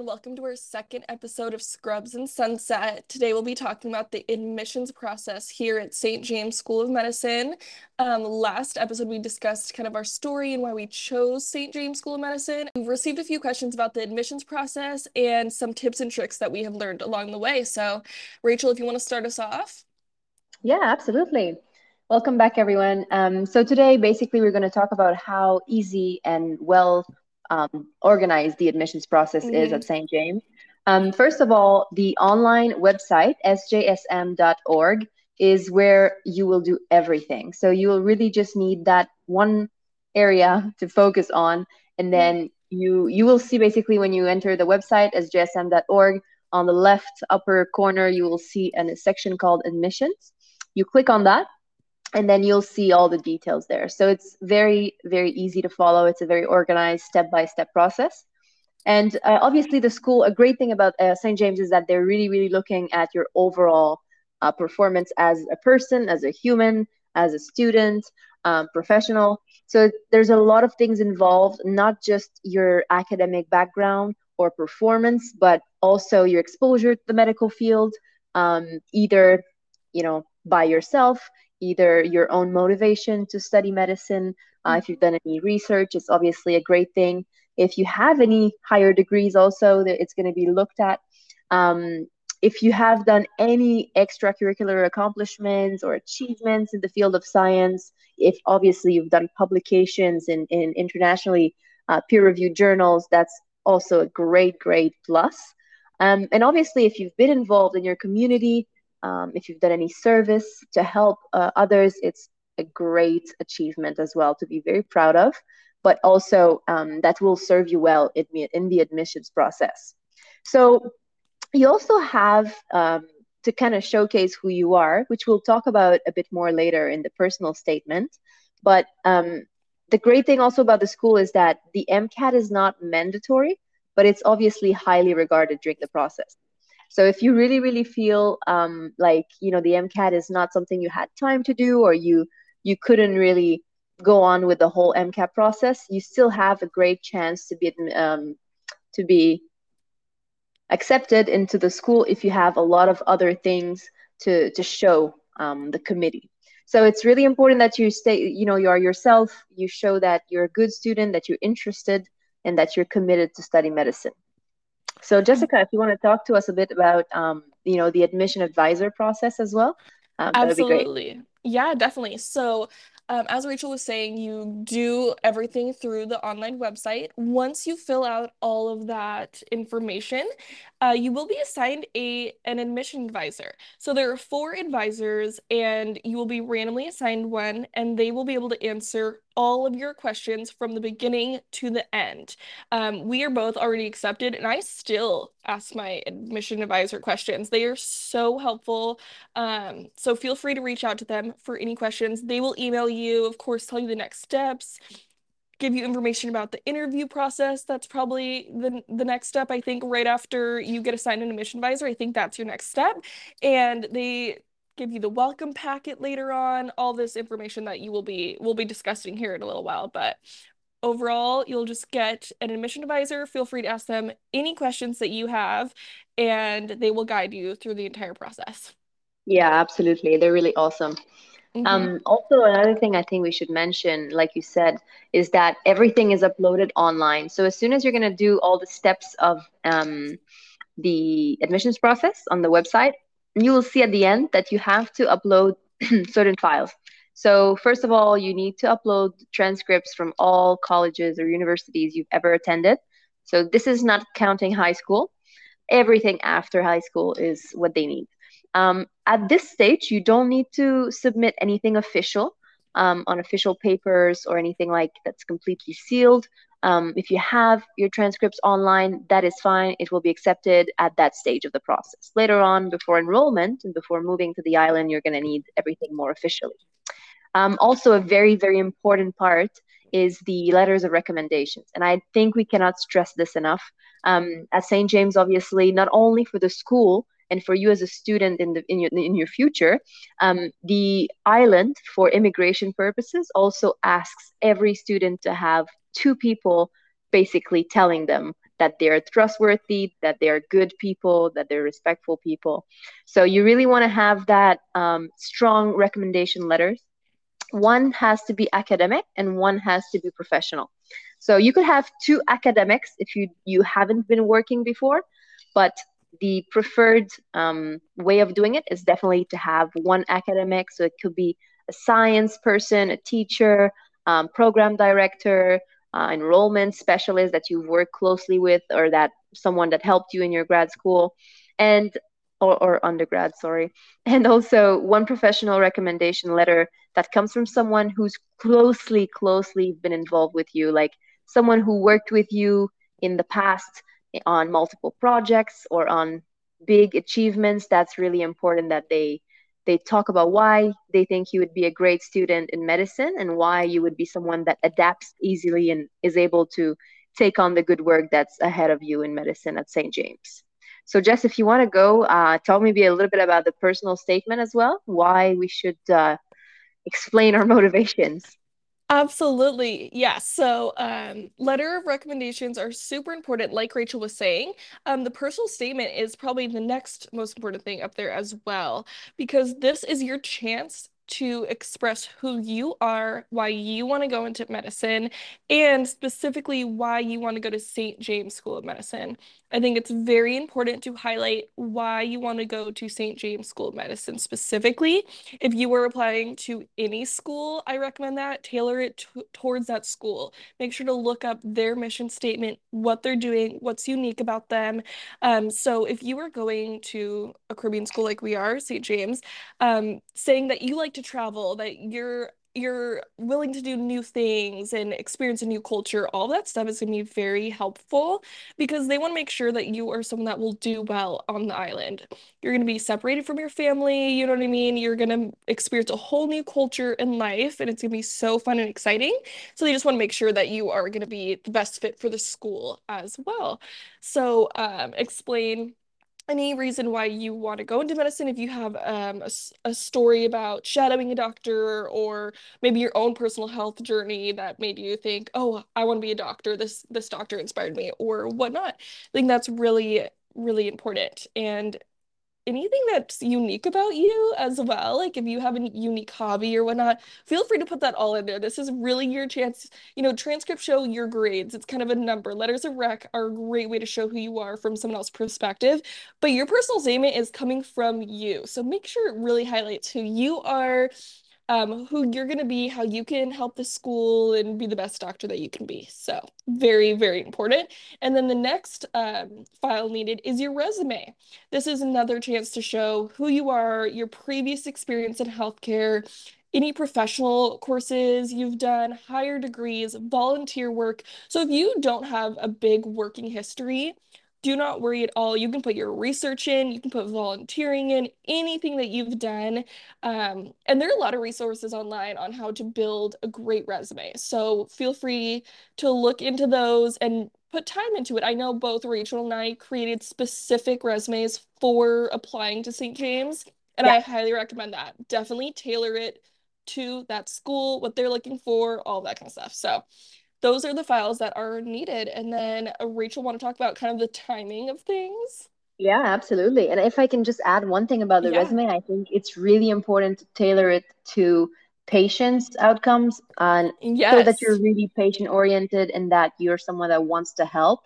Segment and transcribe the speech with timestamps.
[0.00, 0.14] everyone.
[0.14, 3.06] Welcome to our second episode of Scrubs and Sunset.
[3.08, 6.24] Today we'll be talking about the admissions process here at St.
[6.24, 7.54] James School of Medicine.
[7.98, 11.72] Um, last episode, we discussed kind of our story and why we chose St.
[11.72, 12.70] James School of Medicine.
[12.74, 16.52] We've received a few questions about the admissions process and some tips and tricks that
[16.52, 17.64] we have learned along the way.
[17.64, 18.02] So,
[18.42, 19.84] Rachel, if you want to start us off.
[20.62, 21.58] Yeah, absolutely.
[22.08, 23.04] Welcome back, everyone.
[23.10, 27.04] Um, so today, basically, we're going to talk about how easy and well
[27.50, 29.54] um, organized the admissions process mm-hmm.
[29.54, 30.08] is at St.
[30.08, 30.42] James.
[30.86, 35.06] Um, first of all, the online website, sjsm.org,
[35.38, 37.52] is where you will do everything.
[37.52, 39.68] So you will really just need that one
[40.14, 41.66] area to focus on.
[41.98, 46.20] And then you you will see basically when you enter the website, sjsm.org,
[46.52, 50.32] on the left upper corner, you will see a section called admissions.
[50.74, 51.46] You click on that
[52.14, 53.88] and then you'll see all the details there.
[53.88, 56.06] So it's very, very easy to follow.
[56.06, 58.24] It's a very organized step by step process.
[58.86, 61.38] And uh, obviously, the school, a great thing about uh, St.
[61.38, 64.00] James is that they're really, really looking at your overall
[64.42, 68.04] uh, performance as a person, as a human, as a student,
[68.44, 69.40] um, professional.
[69.66, 75.60] So there's a lot of things involved, not just your academic background or performance, but
[75.82, 77.94] also your exposure to the medical field,
[78.34, 79.42] um, either
[79.92, 81.28] you know by yourself
[81.60, 84.34] either your own motivation to study medicine.
[84.64, 87.24] Uh, if you've done any research, it's obviously a great thing.
[87.56, 91.00] If you have any higher degrees, also, it's going to be looked at.
[91.50, 92.06] Um,
[92.42, 98.38] if you have done any extracurricular accomplishments or achievements in the field of science, if
[98.46, 101.54] obviously you've done publications in, in internationally
[101.88, 105.36] uh, peer reviewed journals, that's also a great, great plus.
[105.98, 108.66] Um, and obviously, if you've been involved in your community,
[109.02, 114.12] um, if you've done any service to help uh, others, it's a great achievement as
[114.14, 115.34] well to be very proud of,
[115.82, 119.94] but also um, that will serve you well in, in the admissions process.
[120.44, 120.92] So
[121.52, 123.06] you also have um,
[123.44, 126.88] to kind of showcase who you are, which we'll talk about a bit more later
[126.88, 128.16] in the personal statement.
[128.62, 129.46] But um,
[129.90, 133.58] the great thing also about the school is that the MCAT is not mandatory,
[133.96, 136.36] but it's obviously highly regarded during the process.
[136.90, 140.82] So if you really, really feel um, like you know the MCAT is not something
[140.82, 142.26] you had time to do, or you
[142.64, 143.62] you couldn't really
[144.02, 147.72] go on with the whole MCAT process, you still have a great chance to be
[147.94, 148.34] um,
[148.94, 149.42] to be
[150.70, 153.88] accepted into the school if you have a lot of other things
[154.22, 156.28] to to show um, the committee.
[156.66, 159.44] So it's really important that you stay, you know, you are yourself.
[159.56, 162.06] You show that you're a good student, that you're interested,
[162.44, 164.12] and that you're committed to study medicine.
[165.02, 167.90] So, Jessica, if you want to talk to us a bit about, um, you know,
[167.90, 169.76] the admission advisor process as well,
[170.18, 171.22] um, absolutely.
[171.42, 172.18] Yeah, definitely.
[172.18, 172.68] So,
[173.08, 177.08] um, as Rachel was saying, you do everything through the online website.
[177.16, 180.28] Once you fill out all of that information,
[180.82, 183.52] uh, you will be assigned a an admission advisor.
[183.78, 188.24] So there are four advisors, and you will be randomly assigned one, and they will
[188.24, 192.36] be able to answer all of your questions from the beginning to the end.
[192.72, 197.48] Um, we are both already accepted, and I still ask my admission advisor questions.
[197.48, 199.00] They are so helpful.
[199.36, 202.22] Um, so feel free to reach out to them for any questions.
[202.22, 204.78] They will email you, of course, tell you the next steps
[205.60, 207.62] give you information about the interview process.
[207.62, 209.50] That's probably the the next step.
[209.50, 212.70] I think right after you get assigned an admission advisor, I think that's your next
[212.70, 212.96] step.
[213.42, 214.38] And they
[214.76, 218.54] give you the welcome packet later on, all this information that you will be will
[218.54, 219.88] be discussing here in a little while.
[219.88, 220.16] But
[220.82, 223.26] overall, you'll just get an admission advisor.
[223.26, 225.74] Feel free to ask them any questions that you have,
[226.16, 228.74] and they will guide you through the entire process.
[229.26, 230.16] Yeah, absolutely.
[230.16, 230.96] They're really awesome.
[231.56, 231.66] Mm-hmm.
[231.66, 234.76] Um, also, another thing I think we should mention, like you said,
[235.12, 237.28] is that everything is uploaded online.
[237.28, 240.16] So as soon as you're going to do all the steps of um,
[240.78, 242.92] the admissions process on the website,
[243.34, 245.54] you will see at the end that you have to upload
[246.10, 246.72] certain files.
[247.14, 252.06] So first of all, you need to upload transcripts from all colleges or universities you've
[252.12, 252.78] ever attended.
[253.24, 255.10] So this is not counting high school.
[255.70, 258.06] Everything after high school is what they need.
[258.54, 262.36] Um, at this stage, you don't need to submit anything official
[262.74, 266.26] um, on official papers or anything like that's completely sealed.
[266.62, 269.76] Um, if you have your transcripts online, that is fine.
[269.78, 272.10] It will be accepted at that stage of the process.
[272.14, 275.88] Later on, before enrollment and before moving to the island, you're going to need everything
[275.92, 276.54] more officially.
[277.34, 279.50] Um, also, a very, very important part
[279.92, 281.66] is the letters of recommendations.
[281.74, 283.62] And I think we cannot stress this enough.
[284.04, 284.88] Um, at St.
[284.88, 288.64] James, obviously, not only for the school and for you as a student in, the,
[288.68, 289.78] in, your, in your future,
[290.20, 296.70] um, the island, for immigration purposes, also asks every student to have two people
[297.10, 302.66] basically telling them that they're trustworthy, that they're good people, that they're respectful people.
[303.06, 306.80] So you really want to have that um, strong recommendation letters.
[307.52, 310.70] One has to be academic and one has to be professional.
[311.18, 315.02] So you could have two academics if you you haven't been working before,
[315.54, 315.76] but
[316.20, 320.70] the preferred um, way of doing it is definitely to have one academic.
[320.70, 321.36] So it could be
[321.68, 323.72] a science person, a teacher,
[324.06, 325.60] um, program director,
[325.94, 330.32] uh, enrollment specialist that you've worked closely with, or that someone that helped you in
[330.32, 331.14] your grad school,
[331.58, 331.96] and
[332.40, 333.72] or, or undergrad, sorry,
[334.06, 340.34] and also one professional recommendation letter that comes from someone who's closely, closely been involved
[340.34, 340.92] with you, like
[341.26, 342.68] someone who worked with you
[343.00, 343.82] in the past
[344.26, 346.22] on multiple projects or on
[346.66, 347.66] big achievements.
[347.68, 349.20] That's really important that they
[349.66, 353.36] they talk about why they think you would be a great student in medicine and
[353.36, 356.74] why you would be someone that adapts easily and is able to
[357.16, 359.92] take on the good work that's ahead of you in medicine at St.
[359.92, 360.42] James.
[360.86, 363.52] So, Jess, if you want to go, uh, tell maybe a little bit about the
[363.52, 366.16] personal statement as well, why we should uh,
[366.86, 368.24] explain our motivations.
[368.92, 369.88] Absolutely.
[369.92, 370.18] Yeah.
[370.18, 374.54] So, um, letter of recommendations are super important, like Rachel was saying.
[374.84, 378.86] Um, the personal statement is probably the next most important thing up there as well,
[379.16, 384.24] because this is your chance to express who you are, why you want to go
[384.24, 385.10] into medicine,
[385.48, 387.98] and specifically why you want to go to St.
[388.00, 389.16] James School of Medicine.
[389.52, 393.18] I think it's very important to highlight why you want to go to St.
[393.18, 395.04] James School of Medicine specifically.
[395.40, 398.44] If you were applying to any school, I recommend that.
[398.44, 400.32] Tailor it towards that school.
[400.60, 404.82] Make sure to look up their mission statement, what they're doing, what's unique about them.
[405.22, 408.84] Um, so if you were going to a Caribbean school like we are, St.
[408.84, 409.20] James,
[409.60, 414.72] um, saying that you like to travel, that you're you're willing to do new things
[414.72, 418.24] and experience a new culture, all that stuff is going to be very helpful
[418.58, 421.46] because they want to make sure that you are someone that will do well on
[421.46, 422.06] the island.
[422.42, 424.76] You're going to be separated from your family, you know what I mean?
[424.76, 428.02] You're going to experience a whole new culture in life and it's going to be
[428.02, 429.16] so fun and exciting.
[429.54, 431.80] So they just want to make sure that you are going to be the best
[431.80, 433.60] fit for the school as well.
[434.00, 435.74] So um, explain
[436.30, 439.30] any reason why you want to go into medicine if you have um, a,
[439.64, 442.32] a story about shadowing a doctor or
[442.62, 446.12] maybe your own personal health journey that made you think oh i want to be
[446.12, 446.56] a doctor.
[446.56, 448.74] This this doctor inspired me or whatnot.
[448.78, 451.26] I think that's really really important.
[451.36, 451.76] And
[452.50, 454.98] anything that's unique about you as well.
[454.98, 458.14] Like if you have a unique hobby or whatnot, feel free to put that all
[458.16, 458.38] in there.
[458.38, 459.68] This is really your chance.
[459.96, 461.54] You know, transcripts show your grades.
[461.54, 462.34] It's kind of a number.
[462.34, 465.10] Letters of rec are a great way to show who you are from someone else's
[465.10, 465.80] perspective,
[466.20, 468.42] but your personal statement is coming from you.
[468.46, 470.90] So make sure it really highlights who you are
[471.50, 474.76] um, who you're going to be, how you can help the school and be the
[474.76, 475.88] best doctor that you can be.
[475.90, 477.72] So, very, very important.
[478.00, 481.12] And then the next um, file needed is your resume.
[481.50, 486.08] This is another chance to show who you are, your previous experience in healthcare,
[486.54, 491.02] any professional courses you've done, higher degrees, volunteer work.
[491.26, 493.94] So, if you don't have a big working history,
[494.42, 495.36] do not worry at all.
[495.36, 499.64] You can put your research in, you can put volunteering in, anything that you've done.
[500.02, 503.64] Um, and there are a lot of resources online on how to build a great
[503.66, 504.12] resume.
[504.16, 505.44] So feel free
[505.78, 508.24] to look into those and put time into it.
[508.24, 512.96] I know both Rachel and I created specific resumes for applying to St.
[512.96, 513.44] James,
[513.76, 513.94] and yeah.
[513.94, 514.94] I highly recommend that.
[515.08, 516.22] Definitely tailor it
[516.66, 519.52] to that school, what they're looking for, all that kind of stuff.
[519.52, 519.82] So
[520.42, 522.08] those are the files that are needed.
[522.08, 525.48] And then uh, Rachel want to talk about kind of the timing of things.
[525.78, 526.68] Yeah, absolutely.
[526.68, 528.38] And if I can just add one thing about the yeah.
[528.38, 531.50] resume, I think it's really important to tailor it to
[531.86, 534.14] patients' outcomes and yes.
[534.14, 537.80] so that you're really patient oriented and that you're someone that wants to help.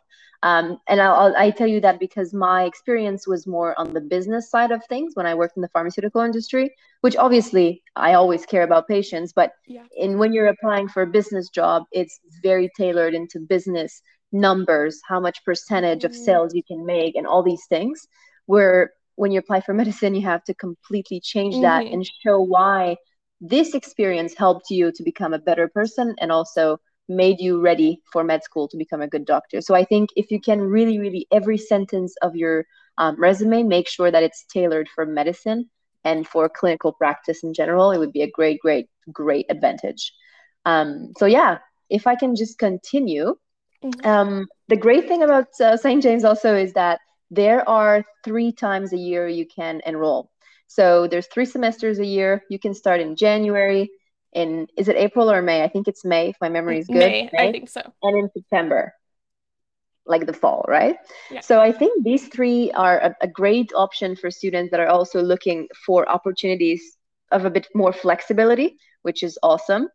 [0.45, 4.51] Um, and I'll, I'll, tell you that because my experience was more on the business
[4.51, 6.71] side of things when I worked in the pharmaceutical industry,
[7.01, 9.33] which obviously I always care about patients.
[9.33, 9.85] But yeah.
[9.97, 15.19] in when you're applying for a business job, it's very tailored into business numbers, how
[15.19, 16.09] much percentage mm-hmm.
[16.09, 18.07] of sales you can make, and all these things.
[18.45, 21.95] Where when you apply for medicine, you have to completely change that mm-hmm.
[21.95, 22.99] and show why
[23.41, 28.25] this experience helped you to become a better person and also made you ready for
[28.25, 29.61] med school to become a good doctor.
[29.61, 32.67] So I think if you can really, really every sentence of your
[32.99, 35.69] um, resume, make sure that it's tailored for medicine
[36.05, 40.13] and for clinical practice in general, it would be a great, great, great advantage.
[40.65, 41.59] Um, so yeah,
[41.91, 43.37] if I can just continue,
[43.83, 44.07] mm-hmm.
[44.07, 46.03] um, the great thing about uh, St.
[46.03, 50.31] James also is that there are three times a year you can enroll.
[50.67, 52.43] So there's three semesters a year.
[52.49, 53.91] You can start in January,
[54.35, 55.63] in is it April or May?
[55.63, 56.97] I think it's May if my memory is good.
[56.97, 57.83] May, May, I think so.
[58.03, 58.93] And in September.
[60.07, 60.97] like the fall, right?
[61.31, 61.41] Yeah.
[61.41, 65.23] So I think these three are a, a great option for students that are also
[65.23, 66.97] looking for opportunities
[67.33, 69.89] of a bit more flexibility, which is awesome.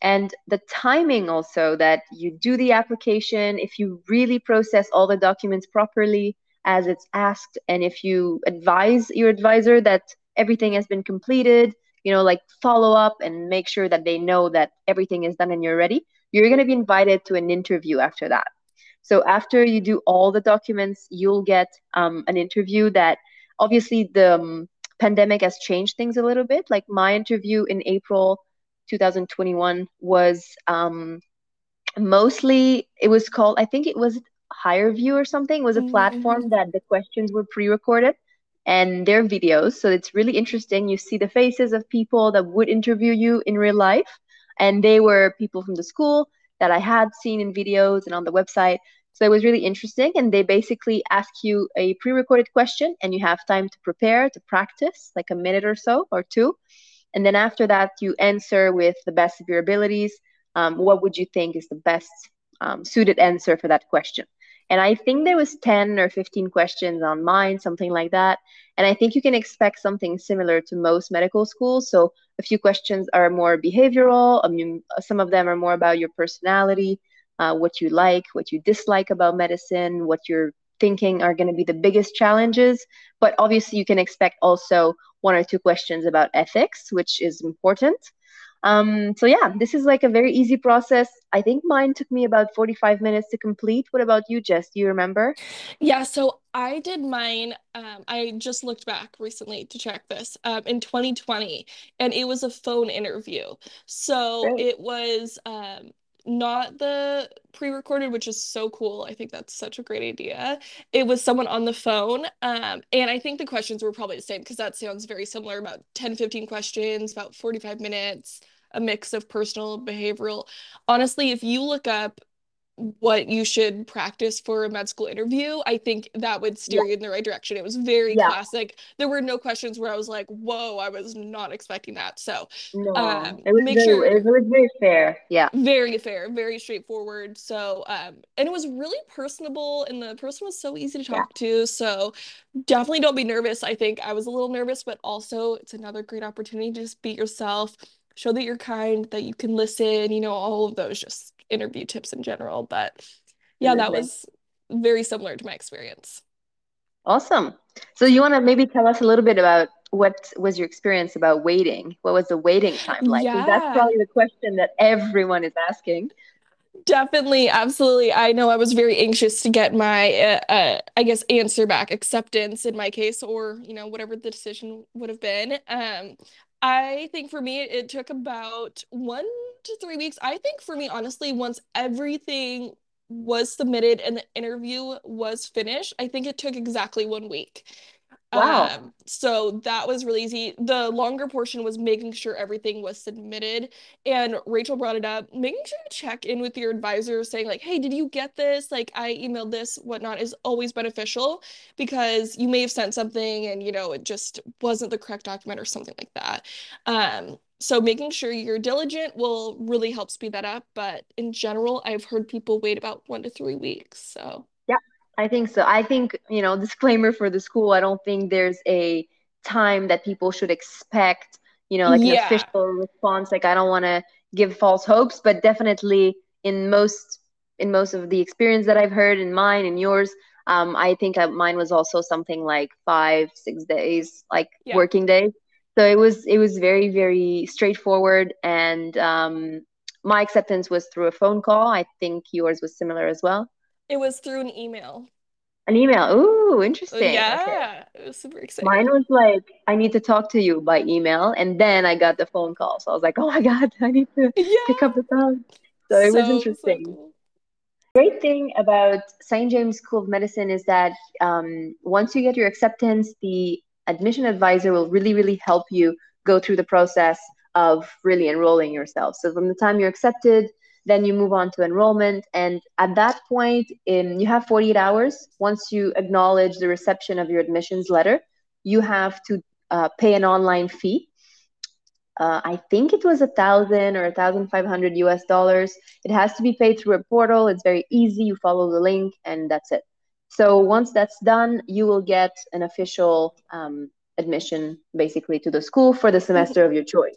[0.00, 5.16] And the timing also that you do the application, if you really process all the
[5.16, 10.02] documents properly as it's asked, and if you advise your advisor that
[10.36, 11.74] everything has been completed,
[12.08, 15.50] you know, like follow up and make sure that they know that everything is done
[15.50, 18.46] and you're ready, you're going to be invited to an interview after that.
[19.02, 23.18] So after you do all the documents, you'll get um, an interview that
[23.58, 26.64] obviously the um, pandemic has changed things a little bit.
[26.70, 28.38] Like my interview in April
[28.88, 31.20] 2021 was um,
[31.98, 34.18] mostly, it was called, I think it was
[34.64, 35.90] HireVue or something, it was a mm-hmm.
[35.90, 38.14] platform that the questions were pre recorded
[38.68, 39.76] and their videos.
[39.76, 40.88] So it's really interesting.
[40.88, 44.10] You see the faces of people that would interview you in real life.
[44.60, 46.28] And they were people from the school
[46.60, 48.78] that I had seen in videos and on the website.
[49.14, 50.12] So it was really interesting.
[50.16, 54.28] And they basically ask you a pre recorded question, and you have time to prepare,
[54.28, 56.54] to practice, like a minute or so or two.
[57.14, 60.12] And then after that, you answer with the best of your abilities.
[60.54, 62.10] Um, what would you think is the best
[62.60, 64.26] um, suited answer for that question?
[64.70, 68.38] And I think there was 10 or 15 questions on mine, something like that.
[68.76, 71.90] And I think you can expect something similar to most medical schools.
[71.90, 74.40] So a few questions are more behavioral.
[74.44, 77.00] I mean, some of them are more about your personality,
[77.38, 81.56] uh, what you like, what you dislike about medicine, what you're thinking are going to
[81.56, 82.84] be the biggest challenges.
[83.20, 87.98] But obviously, you can expect also one or two questions about ethics, which is important.
[88.62, 91.08] Um, so yeah, this is like a very easy process.
[91.32, 93.86] I think mine took me about 45 minutes to complete.
[93.90, 94.68] What about you, Jess?
[94.70, 95.34] Do you remember?
[95.80, 97.54] Yeah, so I did mine.
[97.74, 101.66] Um, I just looked back recently to check this um, in 2020,
[102.00, 103.44] and it was a phone interview.
[103.86, 104.66] So Great.
[104.66, 105.92] it was um,
[106.28, 109.06] not the pre-recorded which is so cool.
[109.08, 110.58] I think that's such a great idea.
[110.92, 114.22] It was someone on the phone um, and i think the questions were probably the
[114.22, 118.40] same because that sounds very similar about 10 15 questions about 45 minutes
[118.72, 120.46] a mix of personal behavioral.
[120.86, 122.20] Honestly if you look up
[123.00, 126.88] what you should practice for a med school interview, I think that would steer yeah.
[126.88, 127.56] you in the right direction.
[127.56, 128.28] It was very yeah.
[128.28, 128.78] classic.
[128.98, 132.48] There were no questions where I was like, "Whoa, I was not expecting that." So,
[132.74, 135.18] no, um, it was make very, sure it was very fair.
[135.28, 137.36] Yeah, very fair, very straightforward.
[137.36, 141.30] So, um, and it was really personable, and the person was so easy to talk
[141.40, 141.48] yeah.
[141.48, 141.66] to.
[141.66, 142.14] So,
[142.66, 143.64] definitely don't be nervous.
[143.64, 147.02] I think I was a little nervous, but also it's another great opportunity to just
[147.02, 147.76] be yourself,
[148.14, 150.12] show that you're kind, that you can listen.
[150.12, 152.62] You know, all of those just interview tips in general.
[152.62, 152.92] But
[153.60, 154.26] yeah, that was
[154.70, 156.22] very similar to my experience.
[157.04, 157.54] Awesome.
[157.94, 161.16] So you want to maybe tell us a little bit about what was your experience
[161.16, 161.96] about waiting?
[162.02, 163.24] What was the waiting time like?
[163.24, 163.46] Yeah.
[163.46, 166.10] That's probably the question that everyone is asking.
[166.84, 168.12] Definitely, absolutely.
[168.12, 171.90] I know I was very anxious to get my, uh, uh, I guess, answer back,
[171.90, 175.58] acceptance in my case, or you know, whatever the decision would have been.
[175.66, 176.16] Um,
[176.60, 179.26] I think for me, it took about one
[179.64, 180.18] to three weeks.
[180.22, 182.74] I think for me, honestly, once everything
[183.08, 187.64] was submitted and the interview was finished, I think it took exactly one week.
[188.32, 188.64] Wow.
[188.66, 190.54] Um, so that was really easy.
[190.58, 193.72] The longer portion was making sure everything was submitted.
[194.04, 197.62] And Rachel brought it up, making sure to check in with your advisor, saying, like,
[197.62, 198.70] hey, did you get this?
[198.70, 201.42] Like, I emailed this, whatnot, is always beneficial
[201.78, 205.58] because you may have sent something and, you know, it just wasn't the correct document
[205.58, 206.44] or something like that.
[206.84, 210.66] Um, so making sure you're diligent will really help speed that up.
[210.74, 214.00] But in general, I've heard people wait about one to three weeks.
[214.00, 214.46] So
[215.18, 215.64] I think so.
[215.66, 219.06] I think, you know, disclaimer for the school, I don't think there's a
[219.44, 222.26] time that people should expect, you know, like yeah.
[222.28, 223.32] an official response.
[223.32, 224.04] Like I don't want to
[224.36, 227.18] give false hopes, but definitely in most
[227.58, 230.12] in most of the experience that I've heard in mine and yours,
[230.46, 234.76] um, I think I, mine was also something like five, six days, like yeah.
[234.76, 235.32] working days.
[235.76, 239.62] So it was it was very very straightforward, and um,
[240.04, 241.66] my acceptance was through a phone call.
[241.66, 243.48] I think yours was similar as well.
[243.88, 245.06] It was through an email.
[245.66, 246.12] An email.
[246.12, 247.12] Ooh, interesting.
[247.12, 248.02] Yeah, okay.
[248.02, 248.70] it was super exciting.
[248.70, 252.16] Mine was like, I need to talk to you by email, and then I got
[252.16, 252.80] the phone call.
[252.80, 254.56] So I was like, oh my god, I need to yeah.
[254.66, 255.44] pick up the phone.
[255.90, 256.84] So it so, was interesting.
[256.86, 257.12] So cool.
[257.94, 259.50] Great thing about St.
[259.50, 264.72] James School of Medicine is that um, once you get your acceptance, the admission advisor
[264.72, 267.18] will really, really help you go through the process
[267.54, 269.16] of really enrolling yourself.
[269.16, 270.48] So from the time you're accepted
[270.88, 272.26] then you move on to enrollment.
[272.34, 275.28] And at that point, in, you have 48 hours.
[275.38, 278.20] Once you acknowledge the reception of your admissions letter,
[278.64, 281.08] you have to uh, pay an online fee.
[282.20, 285.72] uh, I think it was a thousand or a thousand five hundred US dollars.
[286.04, 287.48] It has to be paid through a portal.
[287.48, 288.24] It's very easy.
[288.24, 289.82] You follow the link, and that's it.
[290.28, 295.92] So once that's done, you will get an official um, admission basically to the school
[295.92, 297.16] for the semester of your choice.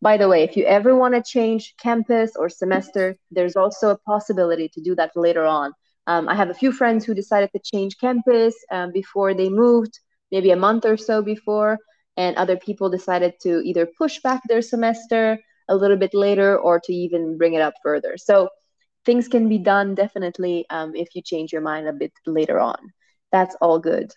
[0.00, 3.98] By the way, if you ever want to change campus or semester, there's also a
[3.98, 5.72] possibility to do that later on.
[6.06, 9.98] Um, I have a few friends who decided to change campus um, before they moved,
[10.30, 11.78] maybe a month or so before,
[12.16, 16.78] and other people decided to either push back their semester a little bit later or
[16.80, 18.16] to even bring it up further.
[18.18, 18.50] So
[19.06, 22.76] things can be done definitely um, if you change your mind a bit later on.
[23.32, 24.12] That's all good.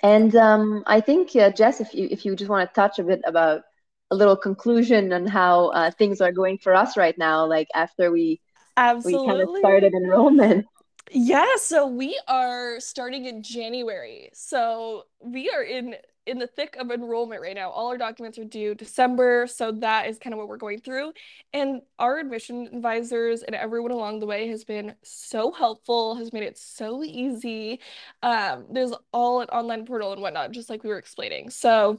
[0.00, 3.02] And um, I think, uh, Jess, if you if you just want to touch a
[3.02, 3.62] bit about
[4.10, 8.10] a little conclusion on how uh, things are going for us right now, like after
[8.10, 8.40] we
[8.76, 9.26] Absolutely.
[9.26, 10.66] we kind of started enrollment.
[11.10, 14.30] Yeah, so we are starting in January.
[14.34, 15.96] So we are in
[16.28, 17.70] in the thick of enrollment right now.
[17.70, 21.12] All our documents are due December, so that is kind of what we're going through.
[21.52, 26.42] And our admission advisors and everyone along the way has been so helpful, has made
[26.42, 27.80] it so easy.
[28.22, 31.50] Um, there's all an online portal and whatnot, just like we were explaining.
[31.50, 31.98] So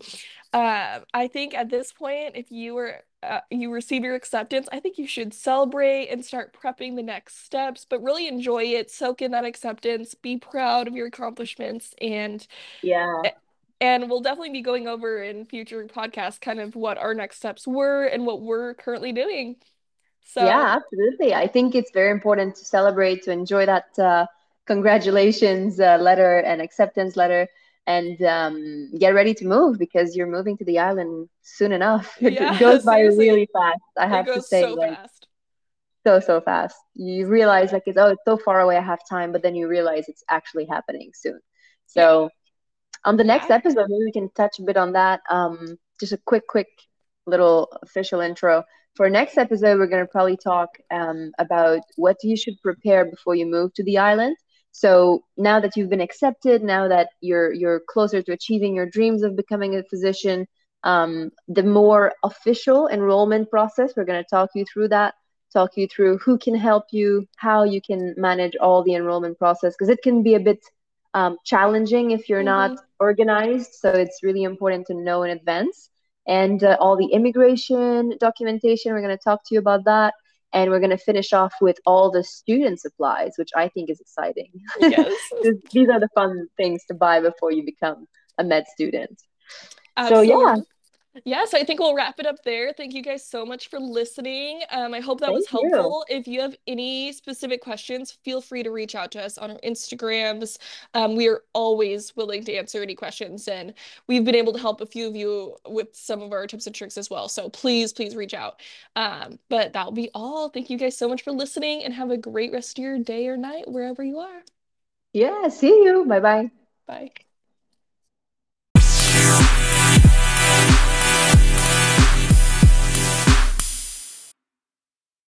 [0.54, 4.80] uh, I think at this point, if you were uh, you receive your acceptance, I
[4.80, 9.22] think you should celebrate and start prepping the next steps, but really enjoy it, soak
[9.22, 12.48] in that acceptance, be proud of your accomplishments, and
[12.82, 13.32] yeah
[13.82, 17.68] and we'll definitely be going over in future podcasts kind of what our next steps
[17.68, 19.56] were and what we're currently doing.
[20.26, 21.34] So yeah, absolutely.
[21.34, 24.28] I think it's very important to celebrate, to enjoy that uh,
[24.66, 27.48] congratulations uh, letter and acceptance letter,
[27.88, 32.16] and um, get ready to move because you're moving to the island soon enough.
[32.22, 33.80] Yeah, it goes by really fast.
[33.98, 35.28] I have to say, so like fast.
[36.06, 36.76] so so fast.
[36.94, 38.78] You realize like it's oh it's so far away.
[38.78, 41.40] I have time, but then you realize it's actually happening soon.
[41.88, 42.30] So
[43.06, 45.22] on the next episode, maybe we can touch a bit on that.
[45.30, 46.68] Um, just a quick, quick
[47.26, 48.64] little official intro.
[48.96, 53.36] For next episode, we're going to probably talk um, about what you should prepare before
[53.36, 54.36] you move to the island.
[54.72, 59.24] So now that you've been accepted, now that you're you're closer to achieving your dreams
[59.24, 60.48] of becoming a physician,
[60.84, 65.16] um, the more official enrollment process, we're going to talk you through that,
[65.54, 69.74] talk you through who can help you, how you can manage all the enrollment process,
[69.74, 70.60] because it can be a bit
[71.14, 72.46] um, challenging if you're Mhm.
[72.46, 73.74] not organized.
[73.74, 75.90] So it's really important to know in advance.
[76.28, 80.14] And uh, all the immigration documentation, we're going to talk to you about that.
[80.52, 84.00] And we're going to finish off with all the student supplies, which I think is
[84.00, 84.52] exciting.
[84.80, 85.14] Yes.
[85.72, 88.08] These are the fun things to buy before you become
[88.40, 89.22] a med student.
[90.10, 90.56] So, yeah.
[91.26, 92.72] So I think we'll wrap it up there.
[92.72, 94.62] Thank you guys so much for listening.
[94.70, 95.72] Um, I hope that was Thank you.
[95.72, 96.06] helpful.
[96.08, 99.58] If you have any specific questions, feel free to reach out to us on our
[99.60, 100.58] Instagrams.
[100.94, 103.74] Um, we are always willing to answer any questions, and
[104.08, 106.76] we've been able to help a few of you with some of our tips and
[106.76, 107.28] tricks as well.
[107.28, 108.62] So please, please reach out.
[108.96, 110.50] Um, but that'll be all.
[110.50, 113.28] Thank you guys so much for listening, and have a great rest of your day
[113.28, 114.44] or night wherever you are.
[115.14, 116.06] Yeah, see you.
[116.06, 116.52] Bye bye.
[116.88, 117.12] Bye.